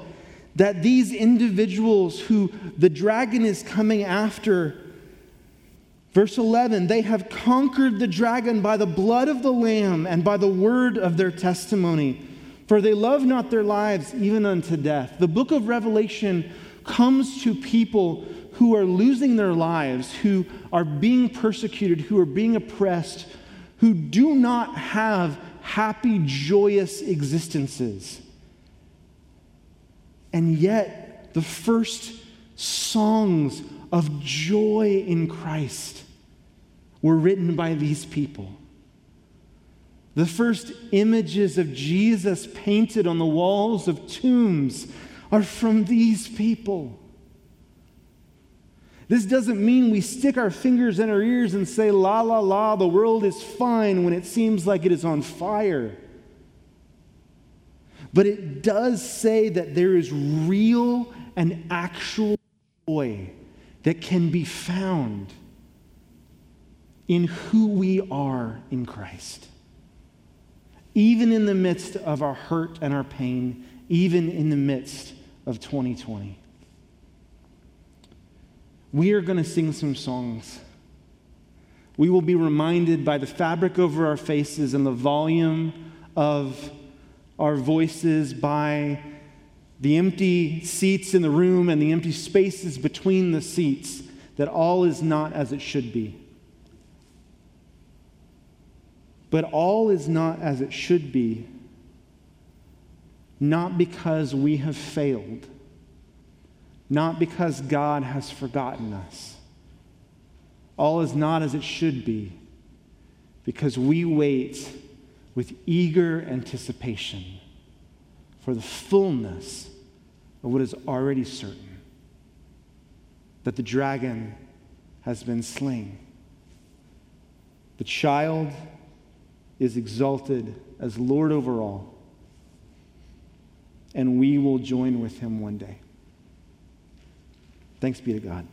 that 0.55 0.81
these 0.81 1.11
individuals 1.11 2.19
who 2.19 2.51
the 2.77 2.89
dragon 2.89 3.43
is 3.43 3.63
coming 3.63 4.03
after 4.03 4.82
Verse 6.13 6.37
11, 6.37 6.87
they 6.87 7.01
have 7.01 7.27
conquered 7.29 7.97
the 7.97 8.07
dragon 8.07 8.61
by 8.61 8.77
the 8.77 8.85
blood 8.85 9.27
of 9.27 9.41
the 9.41 9.51
Lamb 9.51 10.05
and 10.05 10.23
by 10.23 10.37
the 10.37 10.47
word 10.47 10.97
of 10.97 11.17
their 11.17 11.31
testimony, 11.31 12.21
for 12.67 12.81
they 12.81 12.93
love 12.93 13.23
not 13.23 13.49
their 13.49 13.63
lives 13.63 14.13
even 14.13 14.45
unto 14.45 14.77
death. 14.77 15.15
The 15.17 15.27
book 15.27 15.51
of 15.51 15.67
Revelation 15.67 16.51
comes 16.83 17.41
to 17.43 17.55
people 17.55 18.25
who 18.53 18.75
are 18.75 18.85
losing 18.85 19.35
their 19.35 19.53
lives, 19.53 20.13
who 20.13 20.45
are 20.71 20.85
being 20.85 21.29
persecuted, 21.29 22.01
who 22.01 22.19
are 22.19 22.25
being 22.25 22.55
oppressed, 22.55 23.25
who 23.77 23.95
do 23.95 24.35
not 24.35 24.75
have 24.75 25.39
happy, 25.61 26.21
joyous 26.25 27.01
existences. 27.01 28.21
And 30.31 30.57
yet, 30.57 31.33
the 31.33 31.41
first 31.41 32.13
songs 32.55 33.63
of 33.91 34.19
joy 34.19 35.03
in 35.07 35.27
Christ 35.27 36.02
were 37.03 37.15
written 37.15 37.55
by 37.55 37.75
these 37.75 38.05
people. 38.05 38.51
The 40.15 40.25
first 40.25 40.71
images 40.91 41.59
of 41.59 41.73
Jesus 41.73 42.47
painted 42.47 43.05
on 43.05 43.19
the 43.19 43.25
walls 43.25 43.87
of 43.87 44.07
tombs 44.07 44.87
are 45.31 45.43
from 45.43 45.85
these 45.85 46.27
people. 46.27 46.99
This 49.07 49.25
doesn't 49.25 49.63
mean 49.63 49.91
we 49.91 50.01
stick 50.01 50.37
our 50.37 50.49
fingers 50.49 50.99
in 50.99 51.09
our 51.09 51.21
ears 51.21 51.53
and 51.53 51.67
say, 51.67 51.91
la, 51.91 52.21
la, 52.21 52.39
la, 52.39 52.75
the 52.75 52.87
world 52.87 53.23
is 53.23 53.43
fine 53.43 54.05
when 54.05 54.13
it 54.13 54.25
seems 54.25 54.65
like 54.65 54.85
it 54.85 54.91
is 54.91 55.03
on 55.03 55.21
fire. 55.21 55.97
But 58.13 58.27
it 58.27 58.61
does 58.63 59.07
say 59.07 59.49
that 59.49 59.75
there 59.75 59.97
is 59.97 60.11
real 60.11 61.13
and 61.35 61.67
actual 61.69 62.37
joy 62.87 63.31
that 63.81 63.99
can 63.99 64.29
be 64.29 64.45
found 64.45 65.33
in 67.13 67.25
who 67.25 67.67
we 67.67 68.01
are 68.09 68.59
in 68.71 68.87
Christ. 68.87 69.47
Even 70.95 71.31
in 71.31 71.45
the 71.45 71.53
midst 71.53 71.95
of 71.95 72.23
our 72.23 72.33
hurt 72.33 72.79
and 72.81 72.91
our 72.91 73.03
pain, 73.03 73.67
even 73.87 74.31
in 74.31 74.49
the 74.49 74.55
midst 74.55 75.13
of 75.45 75.59
2020. 75.59 76.39
We 78.91 79.11
are 79.11 79.21
going 79.21 79.37
to 79.37 79.43
sing 79.43 79.73
some 79.73 79.95
songs. 79.95 80.59
We 81.97 82.09
will 82.09 82.23
be 82.23 82.33
reminded 82.33 83.05
by 83.05 83.19
the 83.19 83.27
fabric 83.27 83.77
over 83.77 84.07
our 84.07 84.17
faces 84.17 84.73
and 84.73 84.83
the 84.83 84.91
volume 84.91 85.91
of 86.15 86.71
our 87.37 87.55
voices, 87.55 88.33
by 88.33 88.99
the 89.79 89.97
empty 89.97 90.65
seats 90.65 91.13
in 91.13 91.21
the 91.21 91.29
room 91.29 91.69
and 91.69 91.79
the 91.79 91.91
empty 91.91 92.11
spaces 92.11 92.79
between 92.79 93.33
the 93.33 93.41
seats, 93.41 94.01
that 94.37 94.47
all 94.47 94.83
is 94.83 95.03
not 95.03 95.33
as 95.33 95.51
it 95.51 95.61
should 95.61 95.93
be. 95.93 96.22
But 99.33 99.45
all 99.45 99.89
is 99.89 100.07
not 100.07 100.43
as 100.43 100.61
it 100.61 100.71
should 100.71 101.11
be, 101.11 101.47
not 103.39 103.79
because 103.79 104.35
we 104.35 104.57
have 104.57 104.77
failed, 104.77 105.47
not 106.87 107.17
because 107.17 107.59
God 107.59 108.03
has 108.03 108.29
forgotten 108.29 108.93
us. 108.93 109.37
All 110.77 111.01
is 111.01 111.15
not 111.15 111.41
as 111.41 111.55
it 111.55 111.63
should 111.63 112.05
be 112.05 112.33
because 113.43 113.75
we 113.75 114.05
wait 114.05 114.69
with 115.33 115.55
eager 115.65 116.21
anticipation 116.29 117.23
for 118.41 118.53
the 118.53 118.61
fullness 118.61 119.67
of 120.43 120.51
what 120.51 120.61
is 120.61 120.75
already 120.87 121.23
certain 121.23 121.79
that 123.45 123.55
the 123.55 123.63
dragon 123.63 124.35
has 125.01 125.23
been 125.23 125.41
slain. 125.41 125.97
The 127.79 127.83
child 127.83 128.53
is 129.59 129.77
exalted 129.77 130.55
as 130.79 130.97
Lord 130.97 131.31
over 131.31 131.61
all, 131.61 131.93
and 133.95 134.19
we 134.19 134.37
will 134.37 134.57
join 134.57 135.01
with 135.01 135.19
him 135.19 135.39
one 135.39 135.57
day. 135.57 135.77
Thanks 137.79 137.99
be 137.99 138.13
to 138.13 138.19
God. 138.19 138.47